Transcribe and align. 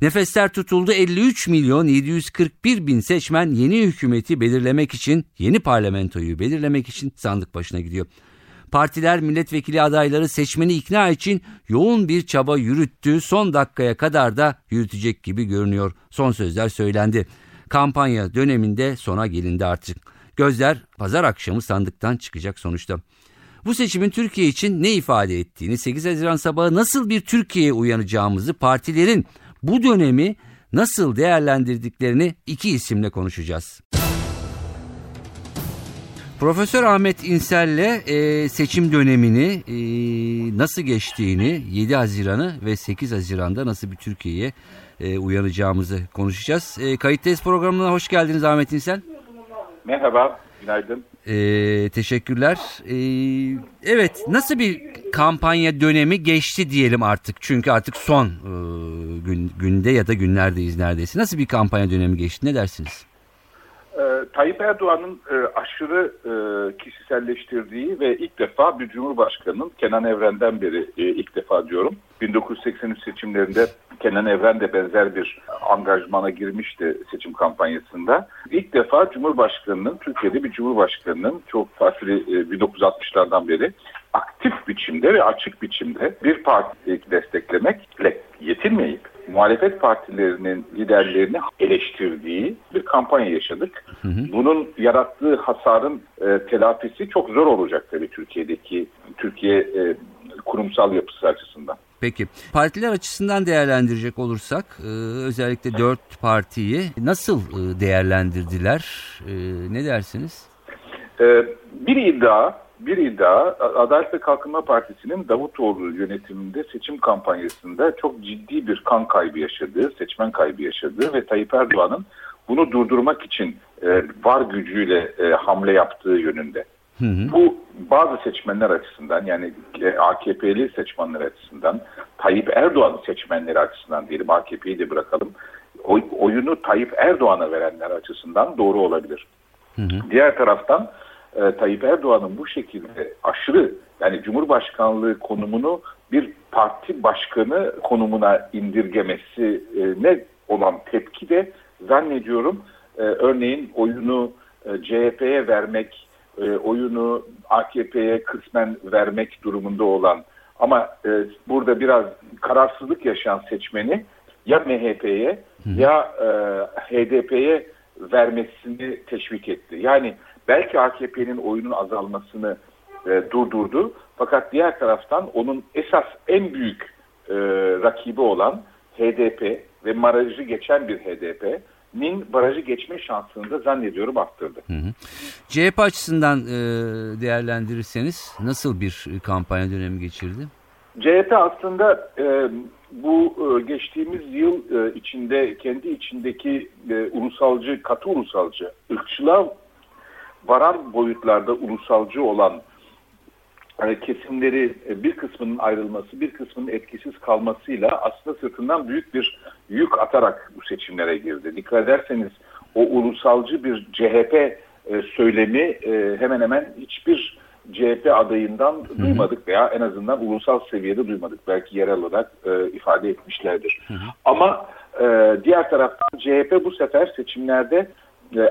Nefesler 0.00 0.48
tutuldu 0.48 0.92
53 0.92 1.48
milyon 1.48 1.86
741 1.86 2.86
bin 2.86 3.00
seçmen 3.00 3.50
yeni 3.50 3.82
hükümeti 3.82 4.40
belirlemek 4.40 4.94
için, 4.94 5.26
yeni 5.38 5.60
parlamentoyu 5.60 6.38
belirlemek 6.38 6.88
için 6.88 7.12
sandık 7.16 7.54
başına 7.54 7.80
gidiyor. 7.80 8.06
Partiler 8.72 9.20
milletvekili 9.20 9.82
adayları 9.82 10.28
seçmeni 10.28 10.74
ikna 10.74 11.08
için 11.08 11.42
yoğun 11.68 12.08
bir 12.08 12.26
çaba 12.26 12.58
yürüttü. 12.58 13.20
Son 13.20 13.52
dakikaya 13.52 13.96
kadar 13.96 14.36
da 14.36 14.62
yürütecek 14.70 15.22
gibi 15.22 15.44
görünüyor. 15.44 15.92
Son 16.10 16.32
sözler 16.32 16.68
söylendi. 16.68 17.26
Kampanya 17.68 18.34
döneminde 18.34 18.96
sona 18.96 19.26
gelindi 19.26 19.66
artık. 19.66 19.96
Gözler 20.36 20.84
pazar 20.98 21.24
akşamı 21.24 21.62
sandıktan 21.62 22.16
çıkacak 22.16 22.58
sonuçta. 22.58 23.00
Bu 23.64 23.74
seçimin 23.74 24.10
Türkiye 24.10 24.48
için 24.48 24.82
ne 24.82 24.92
ifade 24.92 25.40
ettiğini, 25.40 25.78
8 25.78 26.06
Haziran 26.06 26.36
sabahı 26.36 26.74
nasıl 26.74 27.08
bir 27.08 27.20
Türkiye'ye 27.20 27.72
uyanacağımızı, 27.72 28.54
partilerin 28.54 29.26
bu 29.62 29.82
dönemi 29.82 30.36
nasıl 30.72 31.16
değerlendirdiklerini 31.16 32.34
iki 32.46 32.70
isimle 32.70 33.10
konuşacağız. 33.10 33.80
Profesör 36.40 36.82
Ahmet 36.84 37.24
İnsel'le 37.24 38.02
e, 38.06 38.48
seçim 38.48 38.92
dönemini 38.92 39.62
e, 39.68 39.78
nasıl 40.58 40.82
geçtiğini 40.82 41.62
7 41.70 41.96
Haziran'ı 41.96 42.54
ve 42.64 42.76
8 42.76 43.12
Haziran'da 43.12 43.66
nasıl 43.66 43.90
bir 43.90 43.96
Türkiye'ye 43.96 44.52
e, 45.00 45.18
uyanacağımızı 45.18 45.98
konuşacağız. 46.14 46.78
E, 46.80 46.96
Kayıttayız 46.96 47.42
programına 47.42 47.92
hoş 47.92 48.08
geldiniz 48.08 48.44
Ahmet 48.44 48.72
İnsel. 48.72 49.00
Merhaba, 49.84 50.40
günaydın. 50.60 51.04
E, 51.26 51.88
teşekkürler. 51.88 52.58
E, 52.88 52.96
evet, 53.82 54.24
nasıl 54.28 54.58
bir 54.58 54.82
kampanya 55.12 55.80
dönemi 55.80 56.22
geçti 56.22 56.70
diyelim 56.70 57.02
artık. 57.02 57.36
Çünkü 57.40 57.70
artık 57.70 57.96
son 57.96 58.26
e, 58.26 58.30
gün, 59.18 59.52
günde 59.58 59.90
ya 59.90 60.06
da 60.06 60.14
günlerdeyiz 60.14 60.76
neredeyse. 60.76 61.18
Nasıl 61.18 61.38
bir 61.38 61.46
kampanya 61.46 61.90
dönemi 61.90 62.16
geçti 62.16 62.46
ne 62.46 62.54
dersiniz? 62.54 63.04
Ee, 63.98 64.24
Tayyip 64.32 64.60
Erdoğan'ın 64.60 65.20
e, 65.30 65.34
aşırı 65.54 66.12
e, 66.24 66.32
kişiselleştirdiği 66.76 68.00
ve 68.00 68.16
ilk 68.16 68.38
defa 68.38 68.78
bir 68.78 68.88
Cumhurbaşkanı'nın 68.88 69.72
Kenan 69.78 70.04
Evren'den 70.04 70.60
beri 70.60 70.90
e, 70.98 71.02
ilk 71.02 71.36
defa 71.36 71.68
diyorum. 71.68 71.96
1983 72.20 73.04
seçimlerinde 73.04 73.66
Kenan 74.00 74.26
Evren 74.26 74.60
de 74.60 74.72
benzer 74.72 75.14
bir 75.14 75.38
angajmana 75.70 76.30
girmişti 76.30 76.98
seçim 77.10 77.32
kampanyasında. 77.32 78.28
İlk 78.50 78.72
defa 78.72 79.10
Cumhurbaşkanı'nın, 79.10 79.96
Türkiye'de 79.96 80.44
bir 80.44 80.52
Cumhurbaşkanı'nın 80.52 81.42
çok 81.46 81.74
farklı 81.74 82.10
e, 82.10 82.14
1960'lardan 82.14 83.48
beri 83.48 83.72
aktif 84.12 84.68
biçimde 84.68 85.14
ve 85.14 85.22
açık 85.24 85.62
biçimde 85.62 86.14
bir 86.24 86.42
parti 86.42 87.10
desteklemekle 87.10 88.22
yetinmeyip 88.40 89.17
muhalefet 89.32 89.80
partilerinin 89.80 90.66
liderlerini 90.76 91.38
eleştirdiği 91.60 92.56
bir 92.74 92.84
kampanya 92.84 93.30
yaşadık. 93.30 93.84
Hı 94.02 94.08
hı. 94.08 94.32
Bunun 94.32 94.68
yarattığı 94.78 95.36
hasarın 95.36 96.02
e, 96.20 96.38
telafisi 96.50 97.08
çok 97.08 97.30
zor 97.30 97.46
olacak 97.46 97.86
tabii 97.90 98.08
Türkiye'deki 98.08 98.86
Türkiye 99.16 99.58
e, 99.58 99.94
kurumsal 100.44 100.92
yapısı 100.92 101.28
açısından. 101.28 101.76
Peki 102.00 102.26
partiler 102.52 102.92
açısından 102.92 103.46
değerlendirecek 103.46 104.18
olursak 104.18 104.64
e, 104.84 104.88
özellikle 105.26 105.78
dört 105.78 106.20
partiyi 106.20 106.80
nasıl 106.98 107.40
e, 107.40 107.80
değerlendirdiler? 107.80 108.84
E, 109.28 109.32
ne 109.72 109.84
dersiniz? 109.84 110.46
E, 111.20 111.24
bir 111.86 111.96
iddia 111.96 112.67
bir 112.80 112.96
iddia 112.96 113.54
Adalet 113.58 114.14
ve 114.14 114.18
Kalkınma 114.18 114.60
Partisi'nin 114.60 115.28
Davutoğlu 115.28 115.90
yönetiminde 115.90 116.64
seçim 116.72 116.98
kampanyasında 116.98 117.96
çok 117.96 118.24
ciddi 118.24 118.66
bir 118.66 118.82
kan 118.84 119.08
kaybı 119.08 119.38
yaşadığı, 119.38 119.90
seçmen 119.98 120.30
kaybı 120.30 120.62
yaşadığı 120.62 121.12
ve 121.12 121.26
Tayyip 121.26 121.54
Erdoğan'ın 121.54 122.06
bunu 122.48 122.70
durdurmak 122.70 123.22
için 123.22 123.56
e, 123.82 124.02
var 124.24 124.40
gücüyle 124.40 125.12
e, 125.18 125.30
hamle 125.32 125.72
yaptığı 125.72 126.10
yönünde. 126.10 126.64
Hı 126.98 127.04
hı. 127.04 127.32
Bu 127.32 127.56
bazı 127.90 128.22
seçmenler 128.24 128.70
açısından 128.70 129.26
yani 129.26 129.52
e, 129.80 129.98
AKP'li 129.98 130.68
seçmenler 130.68 131.20
açısından 131.20 131.80
Tayyip 132.18 132.56
Erdoğan 132.56 133.00
seçmenleri 133.06 133.58
açısından 133.58 134.08
diyelim 134.08 134.30
AKP'yi 134.30 134.78
de 134.78 134.90
bırakalım 134.90 135.32
oy, 135.84 136.04
oyunu 136.18 136.62
Tayyip 136.62 136.94
Erdoğan'a 136.96 137.50
verenler 137.50 137.90
açısından 137.90 138.58
doğru 138.58 138.80
olabilir. 138.80 139.26
Hı 139.76 139.82
hı. 139.82 140.10
Diğer 140.10 140.36
taraftan 140.36 140.90
e, 141.36 141.56
Tayyip 141.56 141.84
Erdoğan'ın 141.84 142.38
bu 142.38 142.46
şekilde 142.46 143.14
aşırı 143.22 143.74
yani 144.00 144.22
Cumhurbaşkanlığı 144.22 145.18
konumunu 145.18 145.80
bir 146.12 146.32
parti 146.52 147.02
başkanı 147.02 147.74
konumuna 147.82 148.48
indirgemesi 148.52 149.64
e, 149.76 150.02
ne 150.02 150.24
olan 150.48 150.78
tepki 150.90 151.28
de 151.28 151.52
zannediyorum 151.88 152.62
e, 152.98 153.02
örneğin 153.02 153.72
oyunu 153.74 154.32
e, 154.64 154.82
CHP'ye 154.82 155.46
vermek, 155.46 156.08
e, 156.38 156.50
oyunu 156.50 157.26
AKP'ye 157.50 158.22
kısmen 158.22 158.76
vermek 158.84 159.42
durumunda 159.42 159.84
olan 159.84 160.24
ama 160.58 160.88
e, 161.06 161.10
burada 161.48 161.80
biraz 161.80 162.04
kararsızlık 162.40 163.04
yaşayan 163.04 163.42
seçmeni 163.50 164.04
ya 164.46 164.58
MHP'ye 164.58 165.38
ya 165.76 166.12
e, 166.20 166.26
HDP'ye 166.80 167.66
vermesini 168.00 169.02
teşvik 169.06 169.48
etti. 169.48 169.76
Yani 169.80 170.14
belki 170.48 170.80
AKP'nin 170.80 171.36
oyunun 171.36 171.70
azalmasını 171.70 172.56
e, 173.06 173.22
durdurdu. 173.30 173.92
Fakat 174.16 174.52
diğer 174.52 174.78
taraftan 174.78 175.30
onun 175.34 175.64
esas 175.74 176.04
en 176.28 176.54
büyük 176.54 176.82
e, 177.28 177.34
rakibi 177.82 178.20
olan 178.20 178.62
HDP 178.98 179.42
ve 179.84 180.02
barajı 180.02 180.42
geçen 180.42 180.88
bir 180.88 180.98
HDP'nin 180.98 182.32
barajı 182.32 182.60
geçme 182.60 182.98
şansını 182.98 183.50
da 183.50 183.58
zannediyorum 183.58 184.16
arttırdı. 184.16 184.60
Hı 184.66 184.72
hı. 184.72 184.92
CHP 185.48 185.78
açısından 185.78 186.38
e, 186.40 186.50
değerlendirirseniz 187.20 188.36
nasıl 188.40 188.80
bir 188.80 189.06
kampanya 189.22 189.70
dönemi 189.70 190.00
geçirdi? 190.00 190.48
CHP 191.00 191.32
aslında 191.32 192.10
e, 192.18 192.50
bu 192.92 193.34
e, 193.38 193.62
geçtiğimiz 193.62 194.34
yıl 194.34 194.54
e, 194.54 194.94
içinde 194.94 195.56
kendi 195.58 195.88
içindeki 195.88 196.70
e, 196.90 196.94
ulusalcı, 196.94 197.82
katı 197.82 198.10
ulusalcı, 198.10 198.72
ırkçılığa 198.92 199.54
varan 200.46 200.92
boyutlarda 200.92 201.52
ulusalcı 201.52 202.22
olan 202.22 202.62
e, 203.86 204.00
kesimleri 204.00 204.74
e, 204.88 205.02
bir 205.02 205.12
kısmının 205.16 205.58
ayrılması, 205.58 206.20
bir 206.20 206.30
kısmının 206.30 206.68
etkisiz 206.68 207.18
kalmasıyla 207.18 207.88
aslında 207.88 208.38
sırtından 208.38 208.88
büyük 208.88 209.14
bir 209.14 209.40
yük 209.68 209.98
atarak 209.98 210.52
bu 210.56 210.66
seçimlere 210.68 211.18
girdi. 211.18 211.56
Dikkat 211.56 211.84
ederseniz 211.84 212.32
o 212.74 212.80
ulusalcı 212.80 213.64
bir 213.64 213.86
CHP 213.92 214.34
e, 214.34 215.02
söylemi 215.16 215.78
hemen 216.20 216.40
hemen 216.40 216.74
hiçbir 216.78 217.38
CHP 217.72 218.06
adayından 218.14 218.72
Hı-hı. 218.72 218.98
duymadık 218.98 219.48
veya 219.48 219.66
en 219.66 219.80
azından 219.80 220.26
ulusal 220.26 220.60
seviyede 220.70 221.08
duymadık. 221.08 221.40
Belki 221.48 221.78
yerel 221.78 222.02
olarak 222.02 222.32
ifade 222.72 223.10
etmişlerdir. 223.10 223.80
Hı-hı. 223.88 223.98
Ama 224.24 224.66
diğer 225.44 225.70
taraftan 225.70 226.18
CHP 226.18 226.64
bu 226.64 226.70
sefer 226.70 227.12
seçimlerde 227.16 227.90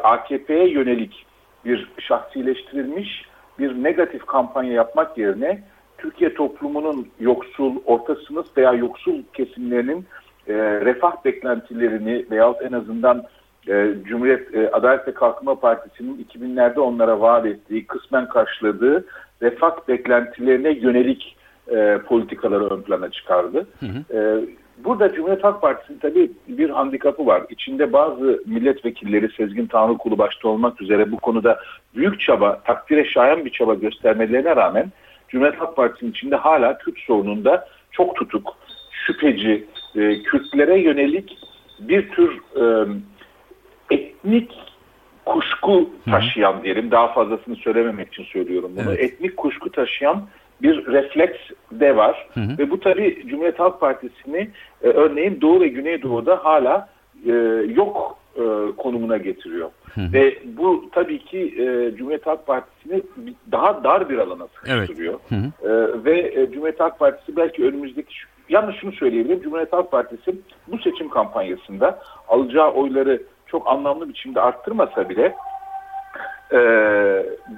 AKP'ye 0.04 0.70
yönelik 0.70 1.27
bir 1.68 1.88
şahsileştirilmiş 2.00 3.26
bir 3.60 3.84
negatif 3.84 4.26
kampanya 4.26 4.74
yapmak 4.74 5.18
yerine 5.18 5.64
Türkiye 5.98 6.34
toplumunun 6.34 7.08
yoksul, 7.20 7.76
orta 7.86 8.16
sınıf 8.16 8.58
veya 8.58 8.74
yoksul 8.74 9.24
kesimlerinin 9.34 10.06
e, 10.48 10.54
refah 10.58 11.26
beklentilerini 11.26 12.26
veyahut 12.32 12.62
en 12.62 12.72
azından 12.72 13.24
e, 13.68 13.94
Cumhuriyet 14.04 14.56
e, 14.56 14.72
Adalet 14.72 15.08
ve 15.08 15.14
Kalkınma 15.14 15.60
Partisi'nin 15.60 16.28
2000'lerde 16.36 16.80
onlara 16.80 17.22
vaat 17.22 17.46
ettiği, 17.46 17.88
kısmen 17.88 18.30
karşıladığı 18.30 19.06
refah 19.42 19.88
beklentilerine 19.88 20.72
yönelik 20.72 21.38
e, 21.72 21.98
politikaları 21.98 22.68
ön 22.68 22.82
plana 22.82 23.12
çıkardı. 23.12 23.68
Hı 23.80 23.86
hı. 23.86 24.18
E, 24.18 24.46
Burada 24.78 25.14
Cumhuriyet 25.14 25.44
Halk 25.44 25.62
Partisi'nin 25.62 26.00
tabii 26.00 26.32
bir 26.48 26.70
handikapı 26.70 27.26
var. 27.26 27.44
İçinde 27.50 27.94
bazı 27.94 28.44
milletvekilleri 28.46 29.30
Sezgin 29.38 29.66
Tanrıkulu 29.66 30.18
başta 30.18 30.48
olmak 30.48 30.82
üzere 30.82 31.12
bu 31.12 31.18
konuda 31.18 31.60
büyük 31.96 32.20
çaba, 32.20 32.62
takdire 32.66 33.06
şayan 33.06 33.46
bir 33.46 33.50
çaba 33.50 33.74
göstermelerine 33.74 34.56
rağmen 34.56 34.92
Cumhuriyet 35.30 35.62
Halk 35.62 35.76
Partisi'nin 35.76 36.12
içinde 36.12 36.36
hala 36.36 36.78
Kürt 36.78 37.00
sorununda 37.00 37.68
çok 37.92 38.16
tutuk, 38.16 38.58
şüpheci, 38.92 39.66
e, 39.96 40.24
Kürtlere 40.24 40.80
yönelik 40.80 41.38
bir 41.80 42.10
tür 42.10 42.40
e, 42.62 42.88
etnik 43.92 44.52
kuşku 45.26 45.90
taşıyan 46.12 46.64
diyelim 46.64 46.92
daha 46.92 47.08
fazlasını 47.08 47.56
söylememek 47.56 48.14
için 48.14 48.24
söylüyorum 48.24 48.72
bunu. 48.76 48.90
Evet. 48.90 49.00
Etnik 49.00 49.38
kuşku 49.38 49.72
taşıyan 49.72 50.28
bir 50.62 50.86
refleks 50.86 51.38
de 51.72 51.96
var. 51.96 52.28
Ve 52.38 52.70
bu 52.70 52.80
tabi 52.80 53.28
Cumhuriyet 53.28 53.60
Halk 53.60 53.80
Partisi'ni 53.80 54.50
e, 54.84 54.88
örneğin 54.88 55.42
Doğu 55.42 55.62
ve 55.62 55.68
Güneydoğu'da 55.68 56.46
hala 56.46 56.90
e, 57.26 57.32
yok 57.76 58.18
e, 58.36 58.42
konumuna 58.78 59.18
getiriyor. 59.18 59.70
Ve 59.98 60.38
bu 60.46 60.90
tabii 60.92 61.20
ki 61.20 61.40
e, 61.40 61.96
Cumhuriyet 61.96 62.26
Halk 62.26 62.48
Partisi'ni 62.48 63.04
daha 63.52 63.84
dar 63.84 64.10
bir 64.10 64.18
alana 64.18 64.48
sıkıştırıyor. 64.48 65.20
E, 65.64 66.04
ve 66.06 66.20
e, 66.20 66.52
Cumhuriyet 66.52 66.80
Halk 66.80 67.00
Partisi 67.00 67.36
belki 67.38 67.66
önümüzdeki 67.66 68.14
yalnız 68.50 68.76
şunu 68.76 68.92
söyleyebilirim. 68.92 69.42
Cumhuriyet 69.42 69.74
Halk 69.74 69.92
Partisi 69.92 70.36
bu 70.68 70.78
seçim 70.78 71.10
kampanyasında 71.10 72.00
alacağı 72.28 72.72
oyları 72.72 73.22
çok 73.48 73.68
anlamlı 73.68 74.10
biçimde 74.10 74.42
arttırmasa 74.42 75.10
bile 75.10 75.36
e, 76.54 76.60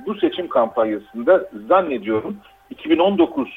bu 0.05 0.15
seçim 0.15 0.47
kampanyasında 0.47 1.49
zannediyorum 1.67 2.35
2019 2.79 3.47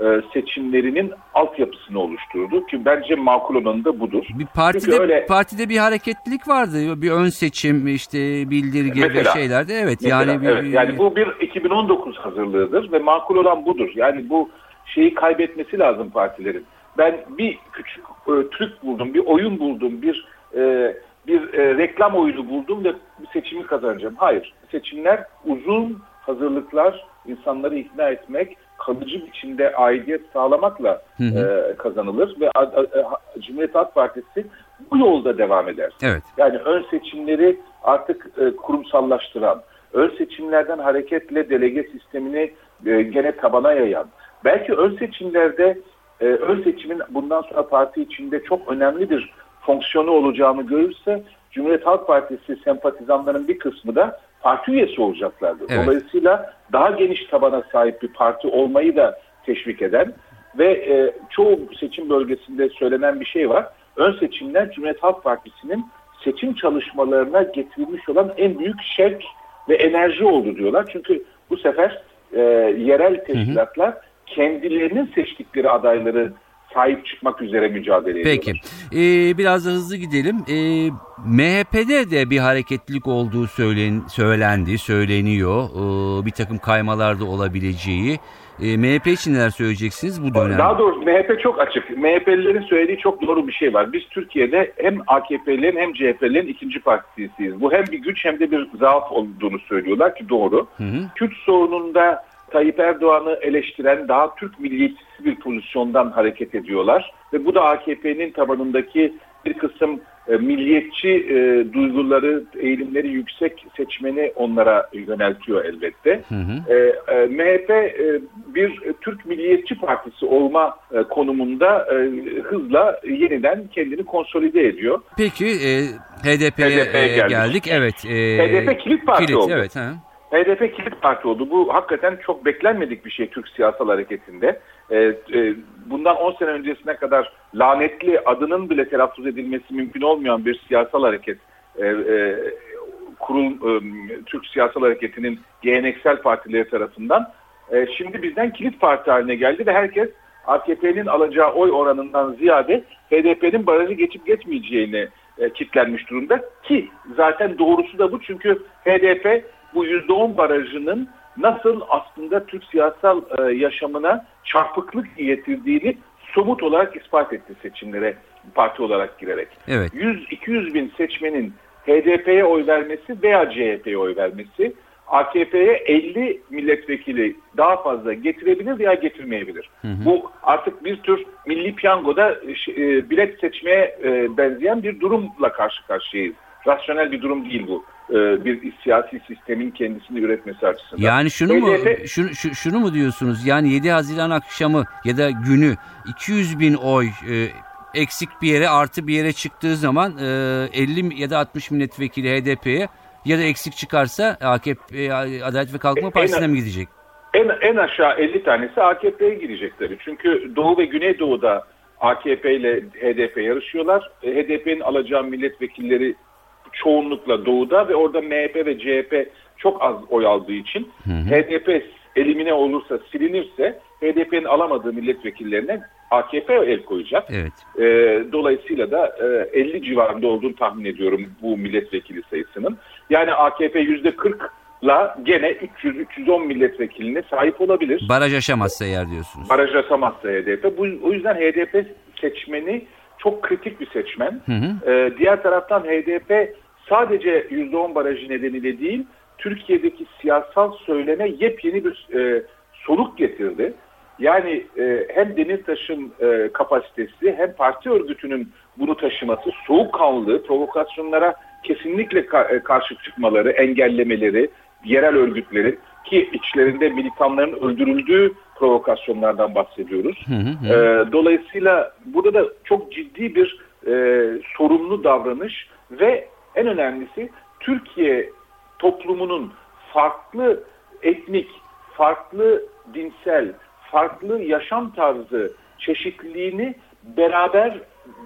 e, 0.00 0.04
seçimlerinin 0.32 1.12
altyapısını 1.34 2.00
oluşturdu 2.00 2.66
ki 2.66 2.84
bence 2.84 3.14
makul 3.14 3.54
olanı 3.54 3.84
da 3.84 4.00
budur. 4.00 4.24
Bir 4.38 4.46
partide 4.46 4.80
Çünkü 4.84 5.00
öyle- 5.00 5.26
partide 5.26 5.68
bir 5.68 5.78
hareketlilik 5.78 6.48
vardı. 6.48 7.02
Bir 7.02 7.10
ön 7.10 7.28
seçim 7.28 7.86
işte 7.86 8.18
bildirge 8.50 9.00
Mesela. 9.00 9.30
ve 9.34 9.38
şeylerde. 9.38 9.74
Evet 9.74 9.98
Mesela, 10.02 10.22
yani 10.22 10.42
bir, 10.42 10.48
evet, 10.48 10.64
yani 10.74 10.98
bu 10.98 11.16
bir 11.16 11.28
2019 11.40 12.16
hazırlığıdır 12.16 12.92
ve 12.92 12.98
makul 12.98 13.36
olan 13.36 13.66
budur. 13.66 13.88
Yani 13.94 14.30
bu 14.30 14.50
şeyi 14.94 15.14
kaybetmesi 15.14 15.78
lazım 15.78 16.10
partilerin. 16.10 16.64
Ben 16.98 17.20
bir 17.38 17.58
küçük 17.72 18.04
e, 18.04 18.32
trük 18.58 18.82
buldum, 18.82 19.14
bir 19.14 19.26
oyun 19.26 19.58
buldum, 19.58 20.02
bir 20.02 20.26
e, 20.56 20.94
bir 21.26 21.54
e, 21.54 21.78
reklam 21.78 22.14
oyunu 22.14 22.48
buldum 22.48 22.84
ve 22.84 22.92
seçimi 23.32 23.66
kazanacağım. 23.66 24.14
Hayır, 24.16 24.54
seçimler 24.70 25.24
uzun 25.44 25.98
hazırlıklar, 26.20 27.04
insanları 27.26 27.78
ikna 27.78 28.08
etmek, 28.08 28.56
kalıcı 28.78 29.26
biçimde 29.26 29.74
aidiyet 29.76 30.20
sağlamakla 30.32 31.02
e, 31.20 31.74
kazanılır 31.78 32.40
ve 32.40 32.50
a- 32.54 32.60
a- 32.60 33.18
Cumhuriyet 33.40 33.74
Halk 33.74 33.94
Partisi 33.94 34.46
bu 34.90 34.98
yolda 34.98 35.38
devam 35.38 35.68
eder. 35.68 35.92
Evet. 36.02 36.22
Yani 36.36 36.58
ön 36.58 36.84
seçimleri 36.90 37.60
artık 37.82 38.26
e, 38.40 38.56
kurumsallaştıran, 38.56 39.62
ön 39.92 40.12
seçimlerden 40.18 40.78
hareketle 40.78 41.50
delege 41.50 41.82
sistemini 41.82 42.52
e, 42.86 43.02
gene 43.02 43.32
tabana 43.36 43.72
yayan, 43.72 44.06
belki 44.44 44.74
ön 44.74 44.96
seçimlerde 44.96 45.78
e, 46.20 46.24
ön 46.24 46.62
seçimin 46.62 47.00
bundan 47.10 47.42
sonra 47.42 47.68
parti 47.68 48.02
içinde 48.02 48.42
çok 48.42 48.68
önemli 48.72 49.10
bir 49.10 49.32
fonksiyonu 49.60 50.10
olacağını 50.10 50.62
görürse 50.62 51.22
Cumhuriyet 51.50 51.86
Halk 51.86 52.06
Partisi 52.06 52.56
sempatizanların 52.64 53.48
bir 53.48 53.58
kısmı 53.58 53.96
da 53.96 54.20
parti 54.40 54.70
üyesi 54.70 55.00
olacaklardır. 55.00 55.66
Evet. 55.70 55.86
Dolayısıyla 55.86 56.54
daha 56.72 56.90
geniş 56.90 57.24
tabana 57.24 57.62
sahip 57.72 58.02
bir 58.02 58.08
parti 58.08 58.48
olmayı 58.48 58.96
da 58.96 59.18
teşvik 59.46 59.82
eden 59.82 60.12
ve 60.58 60.72
e, 60.72 61.14
çoğu 61.30 61.60
seçim 61.80 62.10
bölgesinde 62.10 62.68
söylenen 62.68 63.20
bir 63.20 63.26
şey 63.26 63.50
var. 63.50 63.66
Ön 63.96 64.12
seçimler 64.12 64.70
Cumhuriyet 64.72 65.02
Halk 65.02 65.24
Partisi'nin 65.24 65.86
seçim 66.24 66.54
çalışmalarına 66.54 67.42
getirilmiş 67.42 68.08
olan 68.08 68.32
en 68.36 68.58
büyük 68.58 68.82
şevk 68.82 69.22
ve 69.68 69.74
enerji 69.76 70.24
oldu 70.24 70.56
diyorlar. 70.56 70.88
Çünkü 70.92 71.24
bu 71.50 71.56
sefer 71.56 72.02
e, 72.32 72.40
yerel 72.78 73.24
teşkilatlar 73.24 73.94
kendilerinin 74.26 75.10
seçtikleri 75.14 75.70
adayları 75.70 76.32
sahip 76.74 77.06
çıkmak 77.06 77.42
üzere 77.42 77.68
mücadele 77.68 78.20
ediyorlar. 78.20 78.44
Peki. 78.44 78.60
Ee, 78.92 79.38
biraz 79.38 79.66
da 79.66 79.70
hızlı 79.70 79.96
gidelim. 79.96 80.36
Ee, 80.48 80.90
MHP'de 81.26 82.10
de 82.10 82.30
bir 82.30 82.38
hareketlilik 82.38 83.06
olduğu 83.06 83.46
söylen, 83.46 84.02
söylendi, 84.08 84.78
söyleniyor. 84.78 85.64
Ee, 85.64 86.26
bir 86.26 86.30
takım 86.30 86.58
kaymalarda 86.58 87.24
olabileceği. 87.24 88.18
Ee, 88.62 88.76
MHP 88.76 89.06
için 89.06 89.34
neler 89.34 89.50
söyleyeceksiniz 89.50 90.22
bu 90.22 90.34
dönemde? 90.34 90.58
Daha 90.58 90.78
doğrusu 90.78 91.00
MHP 91.00 91.40
çok 91.42 91.60
açık. 91.60 91.90
MHP'lilerin 91.90 92.62
söylediği 92.62 92.98
çok 92.98 93.22
doğru 93.22 93.46
bir 93.48 93.52
şey 93.52 93.74
var. 93.74 93.92
Biz 93.92 94.02
Türkiye'de 94.10 94.72
hem 94.76 94.98
AKP'lilerin 95.06 95.76
hem 95.76 95.92
CHP'lilerin 95.92 96.48
ikinci 96.48 96.80
partisiyiz. 96.80 97.60
Bu 97.60 97.72
hem 97.72 97.84
bir 97.86 97.98
güç 97.98 98.24
hem 98.24 98.40
de 98.40 98.50
bir 98.50 98.68
zaaf 98.80 99.12
olduğunu 99.12 99.58
söylüyorlar 99.58 100.14
ki 100.14 100.28
doğru. 100.28 100.66
Kürt 101.14 101.32
sorununda 101.32 102.24
Tayyip 102.50 102.80
Erdoğan'ı 102.80 103.38
eleştiren 103.42 104.08
daha 104.08 104.34
Türk 104.34 104.60
milliyetçisi 104.60 105.24
bir 105.24 105.36
pozisyondan 105.36 106.10
hareket 106.10 106.54
ediyorlar. 106.54 107.12
Ve 107.32 107.44
bu 107.44 107.54
da 107.54 107.64
AKP'nin 107.64 108.30
tabanındaki 108.30 109.14
bir 109.44 109.54
kısım 109.54 110.00
e, 110.28 110.36
milliyetçi 110.36 111.08
e, 111.08 111.72
duyguları, 111.72 112.44
eğilimleri 112.58 113.08
yüksek 113.08 113.66
seçmeni 113.76 114.32
onlara 114.36 114.88
yöneltiyor 114.92 115.64
elbette. 115.64 116.22
E, 116.68 116.74
e, 117.14 117.26
MHP 117.26 117.70
e, 117.70 118.20
bir 118.54 118.80
Türk 119.00 119.26
Milliyetçi 119.26 119.74
Partisi 119.80 120.26
olma 120.26 120.76
e, 120.92 121.02
konumunda 121.02 121.86
e, 121.92 121.94
hızla 122.42 123.00
yeniden 123.04 123.68
kendini 123.74 124.04
konsolide 124.04 124.66
ediyor. 124.66 125.00
Peki 125.16 125.46
e, 125.46 125.70
HDP'ye 126.22 126.86
e, 126.92 127.08
geldik. 127.08 127.28
geldik. 127.28 127.68
Evet. 127.70 128.04
e, 128.04 128.38
HDP 128.38 128.80
kilit 128.80 129.06
parti 129.06 129.36
oldu. 129.36 129.52
Evet. 129.54 129.76
Ha. 129.76 130.07
HDP 130.30 130.76
kilit 130.76 131.02
parti 131.02 131.28
oldu. 131.28 131.50
Bu 131.50 131.74
hakikaten 131.74 132.18
çok 132.26 132.44
beklenmedik 132.44 133.04
bir 133.04 133.10
şey 133.10 133.28
Türk 133.28 133.48
siyasal 133.48 133.88
hareketinde. 133.88 134.60
Ee, 134.90 134.96
e, 135.34 135.54
bundan 135.86 136.16
10 136.16 136.32
sene 136.32 136.48
öncesine 136.48 136.96
kadar 136.96 137.32
lanetli 137.54 138.20
adının 138.20 138.70
bile 138.70 138.88
telaffuz 138.88 139.26
edilmesi 139.26 139.74
mümkün 139.74 140.00
olmayan 140.00 140.44
bir 140.44 140.60
siyasal 140.68 141.02
hareket. 141.02 141.38
e, 141.78 141.86
e, 141.86 142.36
kurul 143.18 143.52
e, 143.52 143.80
Türk 144.26 144.46
siyasal 144.46 144.80
hareketinin 144.80 145.40
geleneksel 145.62 146.22
partileri 146.22 146.70
tarafından 146.70 147.32
e, 147.72 147.86
şimdi 147.86 148.22
bizden 148.22 148.52
kilit 148.52 148.80
parti 148.80 149.10
haline 149.10 149.34
geldi 149.34 149.66
ve 149.66 149.72
herkes 149.72 150.08
AKP'nin 150.46 151.06
alacağı 151.06 151.52
oy 151.52 151.70
oranından 151.70 152.32
ziyade 152.32 152.84
HDP'nin 153.10 153.66
barajı 153.66 153.92
geçip 153.92 154.26
geçmeyeceğini 154.26 155.08
e, 155.38 155.52
kitlenmiş 155.52 156.10
durumda 156.10 156.40
ki 156.62 156.88
zaten 157.16 157.58
doğrusu 157.58 157.98
da 157.98 158.12
bu 158.12 158.22
çünkü 158.22 158.58
HDP 158.84 159.44
bu 159.74 159.86
%10 159.86 160.36
barajının 160.36 161.08
nasıl 161.36 161.80
aslında 161.88 162.46
Türk 162.46 162.64
siyasal 162.64 163.22
e, 163.38 163.52
yaşamına 163.52 164.26
çarpıklık 164.44 165.16
getirdiğini 165.16 165.96
somut 166.34 166.62
olarak 166.62 166.96
ispat 166.96 167.32
etti 167.32 167.54
seçimlere 167.62 168.16
parti 168.54 168.82
olarak 168.82 169.18
girerek. 169.18 169.48
Evet. 169.68 169.94
100-200 169.94 170.74
bin 170.74 170.92
seçmenin 170.96 171.54
HDP'ye 171.86 172.44
oy 172.44 172.66
vermesi 172.66 173.22
veya 173.22 173.50
CHP'ye 173.50 173.98
oy 173.98 174.16
vermesi 174.16 174.72
AKP'ye 175.08 175.72
50 175.72 176.42
milletvekili 176.50 177.36
daha 177.56 177.82
fazla 177.82 178.12
getirebilir 178.12 178.78
veya 178.78 178.94
getirmeyebilir. 178.94 179.70
Bu 179.84 180.30
artık 180.42 180.84
bir 180.84 180.96
tür 180.96 181.24
milli 181.46 181.74
piyangoda 181.74 182.32
e, 182.68 183.10
bilet 183.10 183.40
seçmeye 183.40 183.98
e, 184.04 184.36
benzeyen 184.36 184.82
bir 184.82 185.00
durumla 185.00 185.52
karşı 185.52 185.86
karşıyayız. 185.86 186.34
Rasyonel 186.66 187.12
bir 187.12 187.22
durum 187.22 187.50
değil 187.50 187.66
bu. 187.68 187.84
E, 188.10 188.44
bir 188.44 188.72
siyasi 188.82 189.20
sistemin 189.26 189.70
kendisini 189.70 190.20
üretmesi 190.20 190.66
açısından. 190.66 191.02
Yani 191.02 191.30
şunu 191.30 191.54
mu 191.54 191.72
HDP 191.72 192.06
şunu, 192.08 192.28
şu- 192.34 192.54
şunu 192.54 192.78
mu 192.80 192.94
diyorsunuz? 192.94 193.46
Yani 193.46 193.72
7 193.72 193.90
Haziran 193.90 194.30
akşamı 194.30 194.84
ya 195.04 195.16
da 195.16 195.30
günü 195.30 195.74
200 196.08 196.58
bin 196.60 196.74
oy 196.74 197.06
e, 197.06 197.34
eksik 197.94 198.28
bir 198.42 198.48
yere 198.48 198.68
artı 198.68 199.06
bir 199.06 199.14
yere 199.14 199.32
çıktığı 199.32 199.76
zaman 199.76 200.12
e, 200.18 200.24
50 200.72 201.20
ya 201.22 201.30
da 201.30 201.38
60 201.38 201.70
milletvekili 201.70 202.28
HDP'ye 202.40 202.88
ya 203.24 203.38
da 203.38 203.42
eksik 203.42 203.72
çıkarsa 203.76 204.36
AKP 204.40 205.14
Adalet 205.44 205.74
ve 205.74 205.78
Kalkınma 205.78 206.10
Partisi'ne 206.10 206.46
mi 206.46 206.58
gidecek? 206.58 206.88
En, 207.34 207.48
en 207.60 207.76
aşağı 207.76 208.18
50 208.18 208.42
tanesi 208.44 208.80
AKP'ye 208.82 209.34
girecekleri. 209.34 209.96
Çünkü 210.04 210.52
Doğu 210.56 210.78
ve 210.78 210.84
Güneydoğu'da 210.84 211.66
AKP 212.00 212.54
ile 212.56 212.80
HDP 212.80 213.36
yarışıyorlar. 213.36 214.10
E, 214.22 214.30
HDP'nin 214.30 214.80
alacağı 214.80 215.24
milletvekilleri 215.24 216.14
çoğunlukla 216.72 217.46
Doğu'da 217.46 217.88
ve 217.88 217.94
orada 217.94 218.20
MHP 218.20 218.56
ve 218.66 218.78
CHP 218.78 219.30
çok 219.56 219.82
az 219.82 219.96
oy 220.10 220.26
aldığı 220.26 220.52
için 220.52 220.88
HDP 221.06 221.84
elimine 222.16 222.52
olursa 222.52 222.98
silinirse 223.12 223.78
HDP'nin 224.00 224.44
alamadığı 224.44 224.92
milletvekillerine 224.92 225.80
AKP 226.10 226.54
el 226.54 226.82
koyacak. 226.84 227.28
Evet. 227.30 227.52
E, 227.78 227.84
dolayısıyla 228.32 228.90
da 228.90 229.16
e, 229.52 229.60
50 229.60 229.82
civarında 229.82 230.26
olduğunu 230.26 230.54
tahmin 230.54 230.84
ediyorum 230.84 231.26
bu 231.42 231.56
milletvekili 231.56 232.22
sayısının. 232.30 232.78
Yani 233.10 233.32
AKP 233.32 233.82
%40'la 233.82 235.18
gene 235.22 235.50
300-310 235.82 236.46
milletvekiline 236.46 237.22
sahip 237.30 237.60
olabilir. 237.60 238.06
Baraj 238.08 238.34
aşamazsa 238.34 238.84
eğer 238.84 239.10
diyorsunuz. 239.10 239.50
Baraj 239.50 239.74
aşamazsa 239.74 240.28
HDP. 240.28 240.78
Bu, 240.78 241.08
o 241.08 241.12
yüzden 241.12 241.34
HDP 241.34 241.86
seçmeni 242.20 242.84
çok 243.18 243.42
kritik 243.42 243.80
bir 243.80 243.90
seçmen. 243.90 244.40
Ee, 244.86 245.10
diğer 245.18 245.42
taraftan 245.42 245.80
HDP 245.80 246.54
sadece 246.88 247.40
%10 247.50 247.94
barajı 247.94 248.28
nedeniyle 248.28 248.78
değil, 248.78 249.06
Türkiye'deki 249.38 250.06
siyasal 250.20 250.72
söyleme 250.72 251.28
yepyeni 251.38 251.84
bir 251.84 252.08
e, 252.14 252.42
soluk 252.72 253.18
getirdi. 253.18 253.72
Yani 254.18 254.66
e, 254.78 255.06
hem 255.14 255.36
Demirtaş'ın 255.36 256.12
e, 256.20 256.48
kapasitesi 256.52 257.34
hem 257.36 257.52
parti 257.52 257.90
örgütünün 257.90 258.52
bunu 258.78 258.96
taşıması, 258.96 259.50
soğukkanlı 259.66 260.42
provokasyonlara 260.46 261.34
kesinlikle 261.64 262.20
ka- 262.20 262.62
karşı 262.62 262.94
çıkmaları, 263.04 263.50
engellemeleri, 263.50 264.50
yerel 264.84 265.16
örgütlerin 265.16 265.78
ki 266.04 266.30
içlerinde 266.32 266.88
militanların 266.88 267.52
öldürüldüğü 267.52 268.32
provokasyonlardan 268.58 269.54
bahsediyoruz. 269.54 270.26
Hı 270.28 270.34
hı 270.34 270.68
hı. 270.68 270.74
Ee, 270.74 271.12
dolayısıyla 271.12 271.92
burada 272.04 272.34
da 272.34 272.48
çok 272.64 272.92
ciddi 272.92 273.34
bir 273.34 273.58
e, 273.86 273.92
sorumlu 274.56 275.04
davranış 275.04 275.68
ve 275.90 276.28
en 276.54 276.66
önemlisi 276.66 277.30
Türkiye 277.60 278.30
toplumunun 278.78 279.52
farklı 279.92 280.64
etnik, 281.02 281.48
farklı 281.92 282.64
dinsel, 282.94 283.52
farklı 283.90 284.42
yaşam 284.42 284.92
tarzı 284.92 285.52
çeşitliliğini 285.78 286.74
beraber 287.16 287.78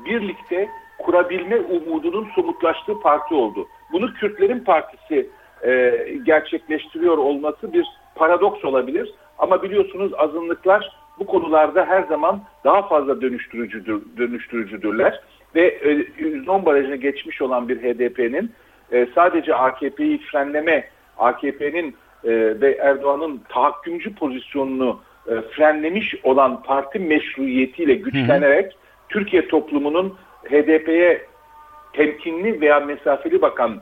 birlikte 0.06 0.68
kurabilme 0.98 1.60
umudunun 1.60 2.28
somutlaştığı 2.34 3.00
parti 3.00 3.34
oldu. 3.34 3.66
Bunu 3.92 4.14
Kürtlerin 4.14 4.60
Partisi 4.60 5.30
e, 5.66 6.00
gerçekleştiriyor 6.26 7.18
olması 7.18 7.72
bir 7.72 7.86
paradoks 8.14 8.64
olabilir. 8.64 9.14
Ama 9.42 9.62
biliyorsunuz 9.62 10.12
azınlıklar 10.18 10.92
bu 11.18 11.26
konularda 11.26 11.84
her 11.84 12.02
zaman 12.02 12.42
daha 12.64 12.82
fazla 12.82 13.20
dönüştürücüdür, 13.20 14.02
dönüştürücüdürler. 14.16 15.20
Ve 15.54 15.66
e, 15.66 15.90
%10 15.90 16.64
barajını 16.64 16.96
geçmiş 16.96 17.42
olan 17.42 17.68
bir 17.68 17.78
HDP'nin 17.78 18.52
e, 18.92 19.06
sadece 19.14 19.54
AKP'yi 19.54 20.18
frenleme, 20.18 20.88
AKP'nin 21.18 21.96
e, 22.24 22.30
ve 22.60 22.72
Erdoğan'ın 22.72 23.40
tahakkümcü 23.48 24.14
pozisyonunu 24.14 25.00
e, 25.26 25.40
frenlemiş 25.40 26.14
olan 26.22 26.62
parti 26.62 26.98
meşruiyetiyle 26.98 27.94
güçlenerek 27.94 28.76
Türkiye 29.08 29.48
toplumunun 29.48 30.14
HDP'ye 30.44 31.26
temkinli 31.92 32.60
veya 32.60 32.80
mesafeli 32.80 33.42
bakan 33.42 33.80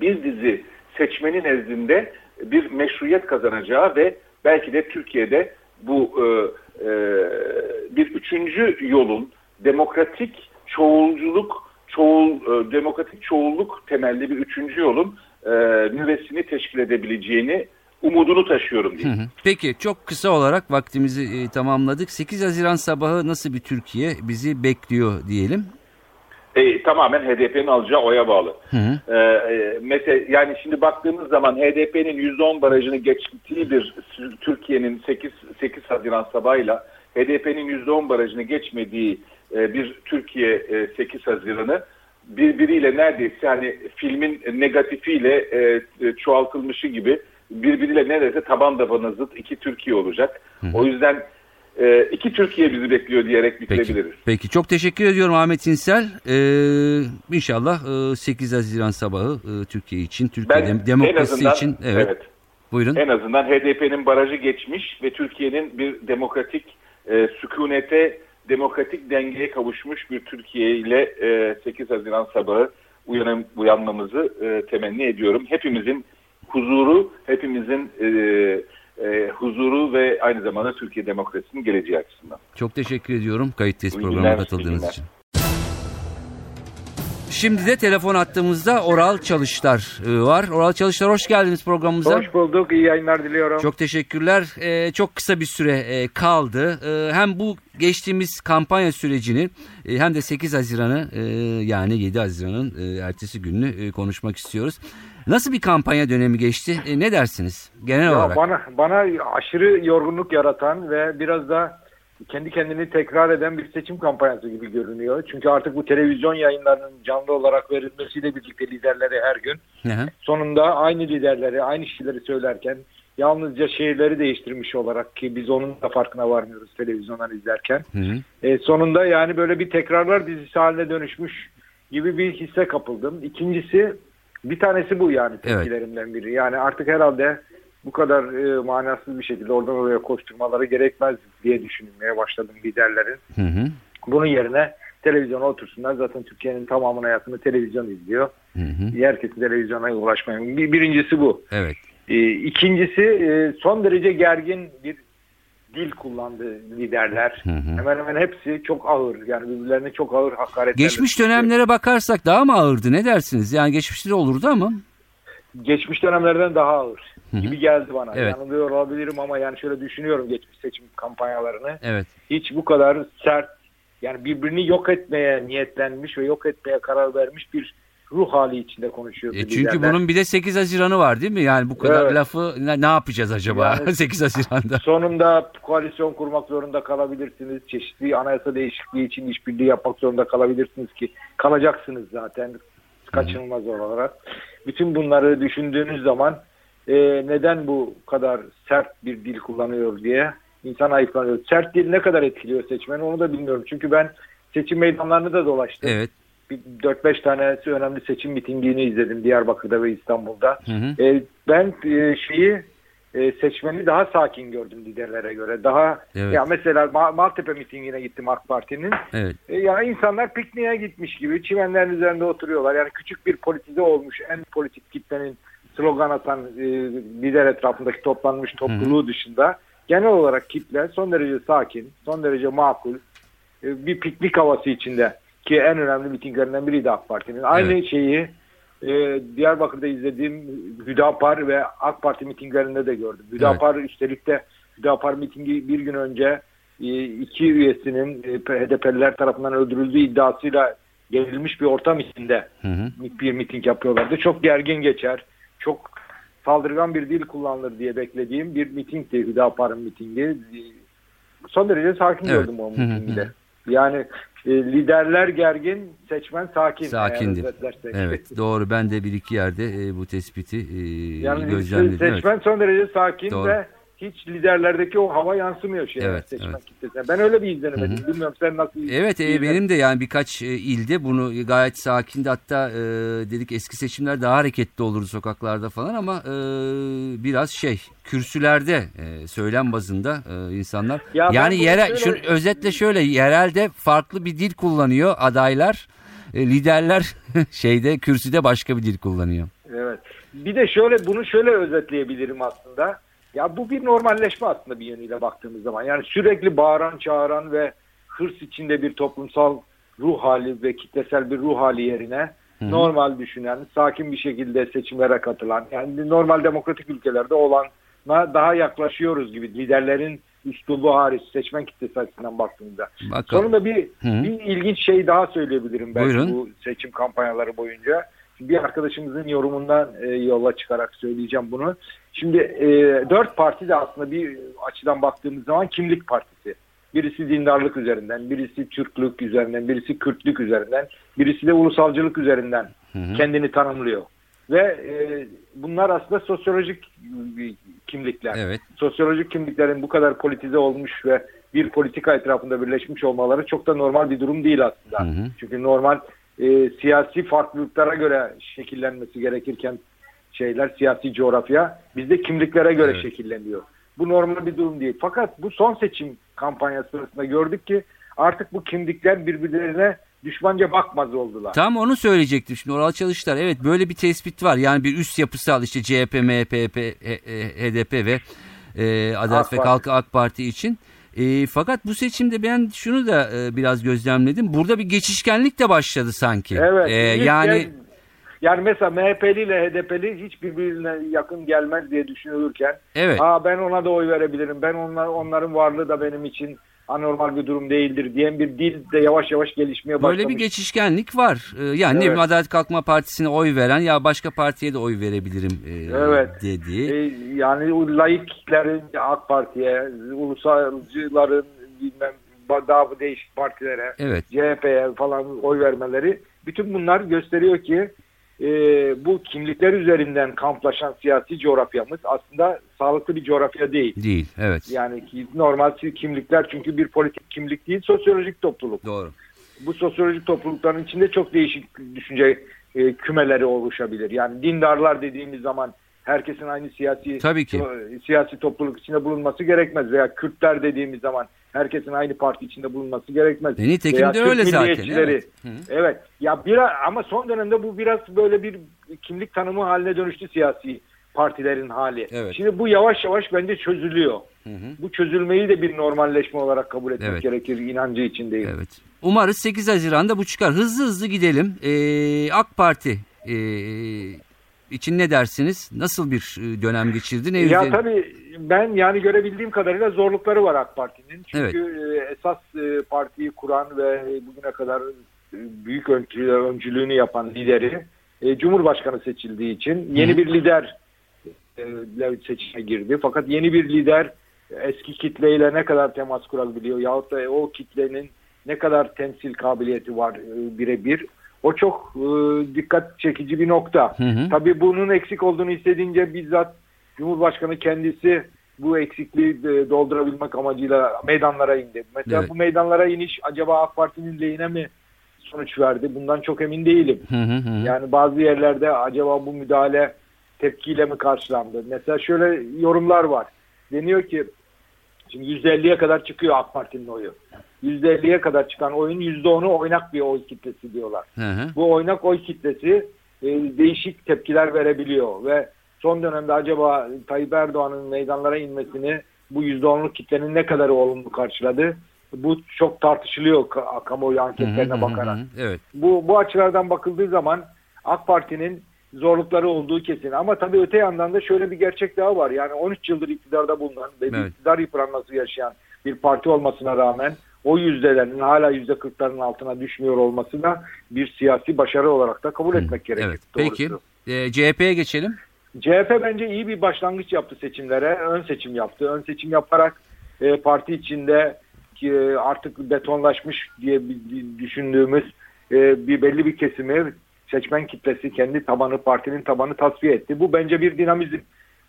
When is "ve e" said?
344.50-345.26, 377.92-379.16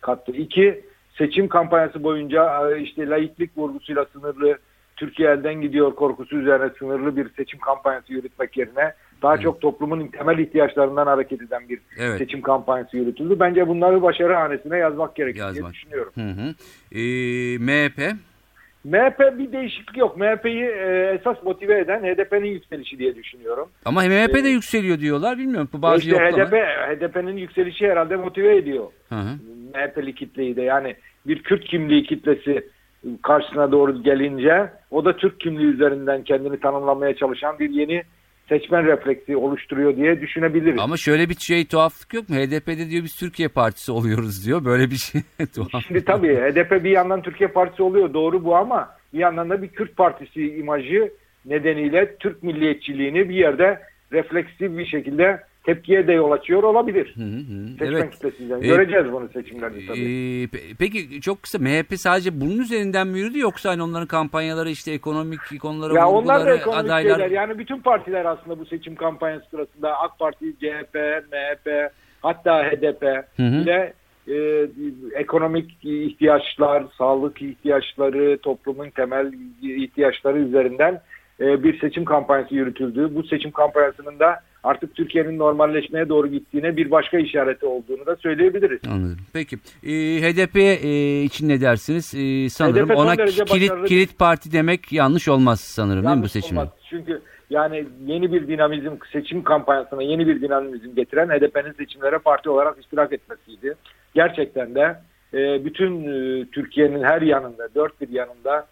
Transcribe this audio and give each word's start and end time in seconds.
kattı. 0.00 0.32
İki 0.32 0.80
seçim 1.18 1.48
kampanyası 1.48 2.02
boyunca 2.02 2.70
e, 2.70 2.80
işte 2.80 3.08
laiklik 3.08 3.58
vurgusuyla 3.58 4.06
sınırlı 4.12 4.58
Türkiye 4.96 5.30
elden 5.30 5.54
gidiyor 5.54 5.94
korkusu 5.94 6.36
üzerine 6.36 6.70
sınırlı 6.78 7.16
bir 7.16 7.28
seçim 7.36 7.60
kampanyası 7.60 8.12
yürütmek 8.12 8.56
yerine 8.56 8.94
daha 9.22 9.38
çok 9.38 9.60
toplumun 9.60 10.06
temel 10.06 10.38
ihtiyaçlarından 10.38 11.06
hareket 11.06 11.42
eden 11.42 11.68
bir 11.68 11.78
evet. 11.98 12.18
seçim 12.18 12.42
kampanyası 12.42 12.96
yürütüldü. 12.96 13.36
Bence 13.40 13.68
bunları 13.68 14.02
başarı 14.02 14.34
hanesine 14.34 14.78
yazmak 14.78 15.16
gerekiyor 15.16 15.54
diye 15.54 15.64
düşünüyorum. 15.72 16.12
Hı 16.14 16.20
hı. 16.20 16.54
Ee, 16.92 17.58
MHP? 17.58 18.16
MHP 18.84 19.38
bir 19.38 19.52
değişiklik 19.52 19.96
yok. 19.96 20.16
MHP'yi 20.16 20.64
e, 20.64 21.18
esas 21.20 21.42
motive 21.42 21.80
eden 21.80 22.00
HDP'nin 22.00 22.50
yükselişi 22.50 22.98
diye 22.98 23.14
düşünüyorum. 23.14 23.68
Ama 23.84 24.02
MHP 24.02 24.34
de 24.34 24.48
ee, 24.48 24.52
yükseliyor 24.52 25.00
diyorlar. 25.00 25.38
Bilmiyorum. 25.38 25.68
Bu 25.72 25.82
bazı 25.82 25.98
işte 25.98 26.16
HDP, 26.16 26.52
HDP'nin 26.88 27.36
yükselişi 27.36 27.86
herhalde 27.88 28.16
motive 28.16 28.56
ediyor. 28.56 28.86
Hı 29.08 29.14
hı. 29.14 29.38
MHP'li 29.74 30.14
kitleyi 30.14 30.56
de. 30.56 30.62
Yani 30.62 30.96
bir 31.26 31.42
Kürt 31.42 31.64
kimliği 31.64 32.02
kitlesi 32.02 32.68
karşısına 33.22 33.72
doğru 33.72 34.02
gelince 34.02 34.70
o 34.90 35.04
da 35.04 35.16
Türk 35.16 35.40
kimliği 35.40 35.66
üzerinden 35.66 36.24
kendini 36.24 36.60
tanımlamaya 36.60 37.16
çalışan 37.16 37.58
bir 37.58 37.70
yeni 37.70 38.02
seçmen 38.48 38.86
refleksi 38.86 39.36
oluşturuyor 39.36 39.96
diye 39.96 40.20
düşünebiliriz. 40.20 40.80
Ama 40.80 40.96
şöyle 40.96 41.28
bir 41.28 41.34
şey 41.34 41.64
tuhaflık 41.64 42.14
yok 42.14 42.28
mu? 42.28 42.36
HDP'de 42.36 42.90
diyor 42.90 43.04
biz 43.04 43.16
Türkiye 43.16 43.48
Partisi 43.48 43.92
oluyoruz 43.92 44.46
diyor. 44.46 44.64
Böyle 44.64 44.90
bir 44.90 44.96
şey 44.96 45.20
tuhaf. 45.54 45.84
Şimdi 45.86 46.04
tabii 46.04 46.36
HDP 46.36 46.84
bir 46.84 46.90
yandan 46.90 47.22
Türkiye 47.22 47.48
Partisi 47.48 47.82
oluyor 47.82 48.14
doğru 48.14 48.44
bu 48.44 48.56
ama 48.56 48.88
bir 49.12 49.18
yandan 49.18 49.50
da 49.50 49.62
bir 49.62 49.68
Kürt 49.68 49.96
Partisi 49.96 50.56
imajı 50.56 51.12
nedeniyle 51.46 52.16
Türk 52.16 52.42
milliyetçiliğini 52.42 53.28
bir 53.28 53.34
yerde 53.34 53.80
refleksif 54.12 54.78
bir 54.78 54.86
şekilde 54.86 55.40
tepkiye 55.64 56.06
de 56.06 56.12
yol 56.12 56.30
açıyor 56.30 56.62
olabilir. 56.62 57.14
Hı 57.16 57.22
hı. 57.22 57.68
Seçmen 57.78 58.00
evet. 58.00 58.10
kitlesinden. 58.10 58.62
Ee, 58.62 58.66
Göreceğiz 58.66 59.12
bunu 59.12 59.28
seçimlerde 59.28 59.86
tabii. 59.86 60.42
E, 60.42 60.48
peki 60.78 61.20
çok 61.20 61.42
kısa 61.42 61.58
MHP 61.58 61.94
sadece 61.96 62.40
bunun 62.40 62.58
üzerinden 62.58 63.06
mi 63.06 63.18
yürüdü 63.18 63.38
yoksa 63.38 63.70
hani 63.70 63.82
onların 63.82 64.06
kampanyaları 64.06 64.70
işte 64.70 64.92
ekonomik 64.92 65.60
konulara 65.60 65.94
ya 65.94 66.08
onlar 66.08 66.46
da 66.46 66.54
ekonomik 66.54 66.84
adaylar... 66.84 67.16
şeyler. 67.16 67.30
Yani 67.30 67.58
bütün 67.58 67.80
partiler 67.80 68.24
aslında 68.24 68.58
bu 68.58 68.66
seçim 68.66 68.94
kampanyası 68.94 69.44
sırasında 69.50 69.98
AK 69.98 70.18
Parti, 70.18 70.52
CHP, 70.52 70.94
MHP 71.32 71.90
hatta 72.22 72.64
HDP 72.64 73.02
hı 73.36 73.42
hı. 73.42 73.62
ile 73.62 73.92
e, 74.28 74.66
ekonomik 75.14 75.84
ihtiyaçlar, 75.84 76.84
sağlık 76.98 77.42
ihtiyaçları, 77.42 78.38
toplumun 78.38 78.90
temel 78.90 79.32
ihtiyaçları 79.62 80.38
üzerinden 80.38 81.00
e, 81.40 81.64
bir 81.64 81.80
seçim 81.80 82.04
kampanyası 82.04 82.54
yürütüldü. 82.54 83.10
Bu 83.14 83.22
seçim 83.22 83.50
kampanyasının 83.50 84.18
da 84.18 84.40
artık 84.64 84.94
Türkiye'nin 84.94 85.38
normalleşmeye 85.38 86.08
doğru 86.08 86.28
gittiğine 86.28 86.76
bir 86.76 86.90
başka 86.90 87.18
işareti 87.18 87.66
olduğunu 87.66 88.06
da 88.06 88.16
söyleyebiliriz. 88.16 88.80
Anladım. 88.88 89.18
Peki 89.32 89.56
e, 89.82 89.92
HDP 90.22 90.56
e, 90.56 91.22
için 91.22 91.48
ne 91.48 91.60
dersiniz? 91.60 92.14
E, 92.14 92.48
sanırım 92.48 92.90
ona 92.90 93.16
kilit, 93.26 93.84
kilit 93.88 94.18
parti 94.18 94.52
demek 94.52 94.92
yanlış 94.92 95.28
olmaz 95.28 95.60
sanırım 95.60 96.04
yanlış 96.04 96.08
değil 96.08 96.18
mi 96.18 96.24
bu 96.24 96.28
seçime? 96.28 96.60
Olmaz. 96.60 96.72
Çünkü 96.90 97.20
yani 97.50 97.84
yeni 98.06 98.32
bir 98.32 98.48
dinamizm 98.48 98.92
seçim 99.12 99.42
kampanyasına 99.42 100.02
yeni 100.02 100.26
bir 100.26 100.40
dinamizm 100.40 100.94
getiren 100.94 101.28
HDP'nin 101.28 101.72
seçimlere 101.72 102.18
parti 102.18 102.50
olarak 102.50 102.78
iştirak 102.80 103.12
etmesiydi. 103.12 103.74
Gerçekten 104.14 104.74
de 104.74 104.96
e, 105.34 105.64
bütün 105.64 106.04
e, 106.04 106.44
Türkiye'nin 106.44 107.02
her 107.02 107.22
yanında 107.22 107.68
dört 107.74 108.00
bir 108.00 108.08
yanında 108.08 108.66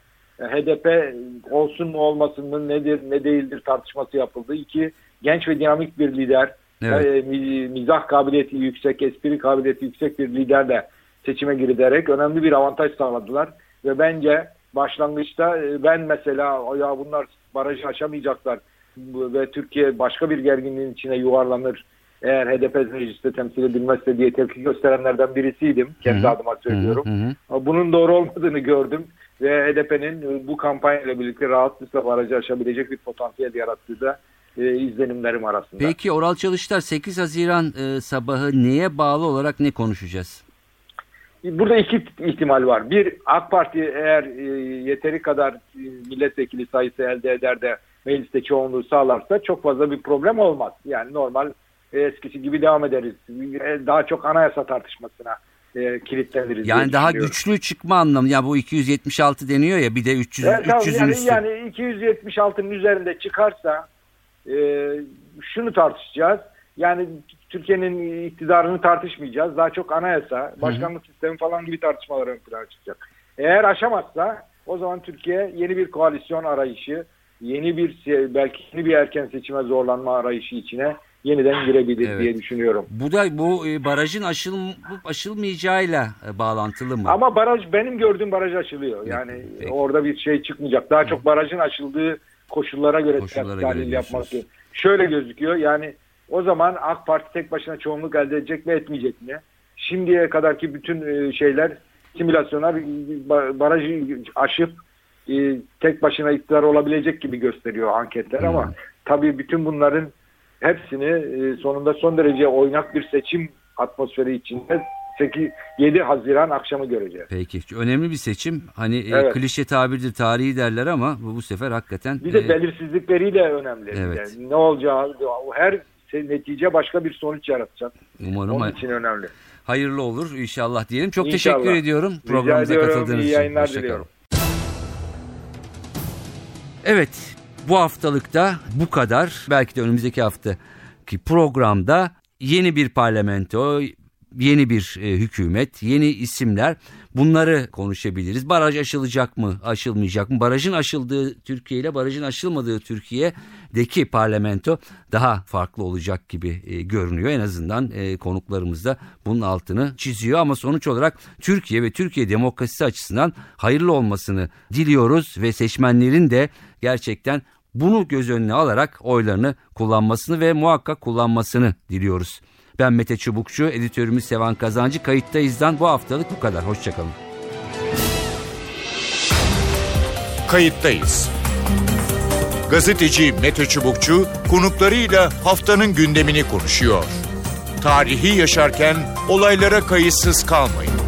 HDP 0.49 1.15
olsun 1.51 1.89
mu 1.89 1.99
olmasın 1.99 2.47
mı 2.47 2.69
nedir 2.69 3.01
ne 3.11 3.25
değildir 3.25 3.63
tartışması 3.65 4.17
yapıldı. 4.17 4.55
İki 4.55 4.93
genç 5.23 5.49
ve 5.49 5.61
dinamik 5.61 5.99
bir 5.99 6.17
lider, 6.17 6.55
evet. 6.83 7.07
e, 7.07 7.29
mizah 7.69 8.09
kabiliyeti 8.09 8.57
yüksek, 8.57 9.03
espri 9.03 9.39
kabiliyeti 9.39 9.85
yüksek 9.85 10.19
bir 10.19 10.29
liderle 10.29 10.89
seçime 11.27 11.55
giderek 11.55 12.09
önemli 12.09 12.43
bir 12.43 12.53
avantaj 12.53 12.97
sağladılar. 12.97 13.49
Ve 13.85 13.99
bence 13.99 14.49
başlangıçta 14.75 15.59
e, 15.59 15.83
ben 15.83 16.01
mesela 16.01 16.77
ya 16.79 16.99
bunlar 16.99 17.27
barajı 17.55 17.87
aşamayacaklar 17.87 18.59
ve 19.07 19.51
Türkiye 19.51 19.99
başka 19.99 20.31
bir 20.31 20.39
gerginliğin 20.39 20.93
içine 20.93 21.17
yuvarlanır 21.17 21.85
eğer 22.23 22.47
HDP 22.47 22.93
mecliste 22.93 23.33
temsil 23.33 23.63
edilmezse 23.63 24.19
diye 24.19 24.33
tepki 24.33 24.63
gösterenlerden 24.63 25.35
birisiydim. 25.35 25.89
Kendi 26.01 26.29
adıma 26.29 26.57
söylüyorum. 26.63 27.05
Hı 27.07 27.55
hı. 27.55 27.67
Bunun 27.67 27.93
doğru 27.93 28.15
olmadığını 28.15 28.59
gördüm 28.59 29.07
ve 29.41 29.73
HDP'nin 29.73 30.47
bu 30.49 30.57
kampanyayla 30.57 31.19
birlikte 31.19 31.49
rahatlıkla 31.49 32.05
barajı 32.05 32.37
aşabilecek 32.37 32.91
bir 32.91 32.97
potansiyel 32.97 33.55
yarattığı 33.55 34.01
da 34.01 34.21
e, 34.59 34.77
izlenimlerim 34.77 35.45
arasında. 35.45 35.85
Peki 35.87 36.13
Oral 36.13 36.35
Çalışlar 36.35 36.81
8 36.81 37.19
Haziran 37.19 37.67
e, 37.67 38.01
sabahı 38.01 38.63
neye 38.63 38.99
bağlı 38.99 39.27
olarak 39.27 39.61
ne 39.61 39.71
konuşacağız? 39.71 40.45
Burada 41.45 41.77
iki 41.77 42.05
ihtimal 42.19 42.67
var. 42.67 42.91
Bir 42.91 43.15
AK 43.27 43.51
Parti 43.51 43.81
eğer 43.81 44.23
e, 44.23 44.43
yeteri 44.91 45.23
kadar 45.23 45.53
e, 45.53 45.61
milletvekili 46.11 46.67
sayısı 46.67 47.03
elde 47.03 47.33
eder 47.33 47.61
de 47.61 47.77
mecliste 48.05 48.43
çoğunluğu 48.43 48.83
sağlarsa 48.83 49.39
çok 49.39 49.63
fazla 49.63 49.91
bir 49.91 50.03
problem 50.03 50.39
olmaz. 50.39 50.73
Yani 50.85 51.13
normal 51.13 51.47
e, 51.49 51.53
eskisi 51.93 52.43
gibi 52.43 52.63
devam 52.63 52.85
ederiz. 52.85 53.15
E, 53.31 53.87
daha 53.87 54.07
çok 54.07 54.25
anayasa 54.25 54.67
tartışmasına 54.67 55.37
e, 55.77 56.01
kilitleniriz. 56.01 56.69
Yani 56.69 56.93
daha 56.93 57.11
güçlü 57.11 57.61
çıkma 57.61 57.97
anlamı. 57.97 58.29
Ya 58.29 58.45
bu 58.45 58.57
276 58.57 59.49
deniyor 59.49 59.79
ya 59.79 59.95
bir 59.95 60.05
de 60.05 60.13
300 60.17 60.49
evet, 60.49 60.67
300'ün 60.67 60.99
yani, 61.01 61.11
üstü. 61.11 61.29
Yani 61.29 61.49
276'nın 61.49 62.71
üzerinde 62.71 63.19
çıkarsa 63.19 63.89
e, 64.47 64.57
şunu 65.41 65.73
tartışacağız. 65.73 66.41
Yani 66.77 67.07
Türkiye'nin 67.51 68.27
iktidarını 68.29 68.81
tartışmayacağız. 68.81 69.57
Daha 69.57 69.71
çok 69.71 69.93
anayasa, 69.93 70.55
başkanlık 70.63 71.07
sistemi 71.07 71.37
falan 71.37 71.65
gibi 71.65 71.81
tartışmalar 71.81 72.27
ön 72.27 72.39
plana 72.39 72.67
çıkacak. 72.67 73.09
Eğer 73.39 73.65
aşamazsa 73.65 74.47
o 74.67 74.79
zaman 74.79 75.01
Türkiye 75.01 75.53
yeni 75.57 75.77
bir 75.77 75.91
koalisyon 75.91 76.45
arayışı, 76.45 77.05
yeni 77.41 77.77
bir 77.77 77.97
belki 78.35 78.63
yeni 78.73 78.87
bir 78.87 78.93
erken 78.93 79.27
seçime 79.27 79.63
zorlanma 79.63 80.17
arayışı 80.17 80.55
içine 80.55 80.97
yeniden 81.25 81.67
girebilir 81.67 82.09
evet. 82.09 82.21
diye 82.21 82.35
düşünüyorum. 82.35 82.87
Bu 82.91 83.13
da 83.13 83.39
bu 83.39 83.67
e, 83.67 83.85
barajın 83.85 84.23
aşıl, 84.23 84.57
aşılmayacağıyla 85.05 86.09
e, 86.29 86.39
bağlantılı 86.39 86.97
mı? 86.97 87.11
Ama 87.11 87.37
baraj 87.37 87.73
benim 87.73 87.99
gördüğüm 87.99 88.33
baraj 88.33 88.55
açılıyor. 88.55 89.07
Yani 89.07 89.43
Peki. 89.59 89.73
orada 89.73 90.05
bir 90.05 90.17
şey 90.17 90.43
çıkmayacak. 90.43 90.91
Daha 90.91 91.05
çok 91.05 91.25
barajın 91.25 91.59
açıldığı 91.59 92.19
koşullara 92.51 93.01
göre 93.01 93.19
koşullara 93.19 93.61
tahlil 93.61 93.93
yapmak. 93.93 94.25
Şöyle 94.73 95.05
gözüküyor 95.05 95.57
yani 95.57 95.95
o 96.29 96.43
zaman 96.43 96.77
AK 96.81 97.07
Parti 97.07 97.33
tek 97.33 97.53
başına 97.53 97.77
çoğunluk 97.77 98.15
elde 98.15 98.37
edecek 98.37 98.67
mi 98.67 98.73
etmeyecek 98.73 99.23
mi? 99.23 99.41
Şimdiye 99.77 100.29
kadarki 100.29 100.75
bütün 100.75 101.03
e, 101.03 101.33
şeyler 101.33 101.73
simülasyonlar 102.17 102.75
barajı 103.61 104.05
aşıp 104.35 104.71
e, 105.29 105.57
tek 105.81 106.03
başına 106.03 106.31
iktidar 106.31 106.63
olabilecek 106.63 107.21
gibi 107.21 107.37
gösteriyor 107.37 107.93
anketler 107.93 108.41
hmm. 108.41 108.49
ama 108.49 108.73
tabii 109.05 109.39
bütün 109.39 109.65
bunların 109.65 110.09
hepsini 110.63 111.05
e, 111.05 111.57
sonunda 111.57 111.95
son 111.95 112.17
derece 112.17 112.49
oynak 112.49 112.95
bir 112.95 113.09
seçim 113.11 113.49
atmosferi 113.77 114.35
içinde 114.35 114.83
8 115.19 115.51
7 115.79 116.03
Haziran 116.03 116.51
akşamı 116.51 116.87
göreceğiz. 116.87 117.27
Peki. 117.31 117.77
Önemli 117.77 118.11
bir 118.11 118.17
seçim. 118.17 118.63
Hani 118.77 118.97
e, 118.97 119.11
evet. 119.13 119.37
e, 119.37 119.41
klişe 119.41 119.65
tabirdir, 119.65 120.13
tarihi 120.13 120.57
derler 120.57 120.87
ama 120.87 121.17
bu, 121.23 121.37
bu 121.37 121.43
sefer 121.43 121.71
hakikaten 121.71 122.21
bir 122.25 122.33
de 122.33 122.39
e, 122.39 122.49
belirsizlikleriyle 122.49 123.43
önemli. 123.43 123.91
Evet. 123.91 124.19
Yani 124.19 124.51
ne 124.51 124.55
olacağı 124.55 125.15
her 125.55 125.81
netice 126.13 126.73
başka 126.73 127.05
bir 127.05 127.13
sonuç 127.13 127.49
yaratacak. 127.49 127.93
Umarım 128.29 128.51
Onun 128.51 128.73
için 128.73 128.89
önemli. 128.89 129.27
Hayırlı 129.65 130.03
olur 130.03 130.39
inşallah 130.39 130.89
diyelim. 130.89 131.11
Çok 131.11 131.27
inşallah. 131.27 131.57
teşekkür 131.57 131.79
ediyorum 131.79 132.13
Rica 132.13 132.33
programımıza 132.33 132.75
ediyorum. 132.75 132.95
katıldığınız 132.95 133.25
için. 133.25 133.33
İyi 133.33 133.35
yayınlar 133.35 133.69
diliyorum. 133.69 134.07
Evet 136.85 137.37
bu 137.69 137.79
haftalıkta 137.79 138.57
bu 138.75 138.91
kadar. 138.91 139.47
Belki 139.51 139.77
de 139.77 139.83
önümüzdeki 139.83 140.23
haftaki 140.23 141.19
programda 141.25 142.11
yeni 142.41 142.77
bir 142.77 142.89
parlamento, 142.89 143.81
yeni 144.39 144.71
bir 144.71 144.97
e, 145.01 145.17
hükümet, 145.17 145.83
yeni 145.83 146.07
isimler 146.07 146.77
bunları 147.17 147.69
konuşabiliriz. 147.73 148.49
Baraj 148.49 148.77
aşılacak 148.77 149.37
mı, 149.37 149.61
aşılmayacak 149.63 150.31
mı? 150.31 150.41
Barajın 150.41 150.73
aşıldığı 150.73 151.41
Türkiye 151.41 151.81
ile 151.81 151.95
barajın 151.95 152.23
aşılmadığı 152.23 152.81
Türkiye'deki 152.81 154.05
parlamento 154.05 154.79
daha 155.13 155.43
farklı 155.43 155.85
olacak 155.85 156.29
gibi 156.29 156.63
e, 156.67 156.83
görünüyor. 156.83 157.31
En 157.31 157.41
azından 157.41 157.91
e, 157.95 158.17
konuklarımız 158.17 158.85
da 158.85 158.99
bunun 159.27 159.41
altını 159.41 159.95
çiziyor 159.97 160.39
ama 160.39 160.57
sonuç 160.57 160.87
olarak 160.87 161.19
Türkiye 161.41 161.83
ve 161.83 161.91
Türkiye 161.91 162.29
demokrasisi 162.29 162.85
açısından 162.85 163.33
hayırlı 163.57 163.93
olmasını 163.93 164.51
diliyoruz 164.73 165.35
ve 165.39 165.53
seçmenlerin 165.53 166.31
de 166.31 166.49
gerçekten 166.81 167.43
bunu 167.75 168.09
göz 168.09 168.31
önüne 168.31 168.53
alarak 168.53 168.99
oylarını 169.01 169.55
kullanmasını 169.75 170.41
ve 170.41 170.53
muhakkak 170.53 171.01
kullanmasını 171.01 171.75
diliyoruz. 171.91 172.41
Ben 172.79 172.93
Mete 172.93 173.17
Çubukçu, 173.17 173.65
editörümüz 173.65 174.25
Sevan 174.25 174.55
Kazancı. 174.55 175.03
Kayıttayız'dan 175.03 175.81
bu 175.81 175.89
haftalık 175.89 176.31
bu 176.31 176.41
kadar. 176.41 176.67
Hoşçakalın. 176.67 177.11
Kayıttayız. 180.49 181.29
Gazeteci 182.71 183.35
Mete 183.43 183.67
Çubukçu 183.67 184.29
konuklarıyla 184.51 185.31
haftanın 185.45 185.95
gündemini 185.95 186.49
konuşuyor. 186.49 187.05
Tarihi 187.83 188.39
yaşarken 188.39 188.97
olaylara 189.29 189.81
kayıtsız 189.81 190.47
kalmayın. 190.47 191.02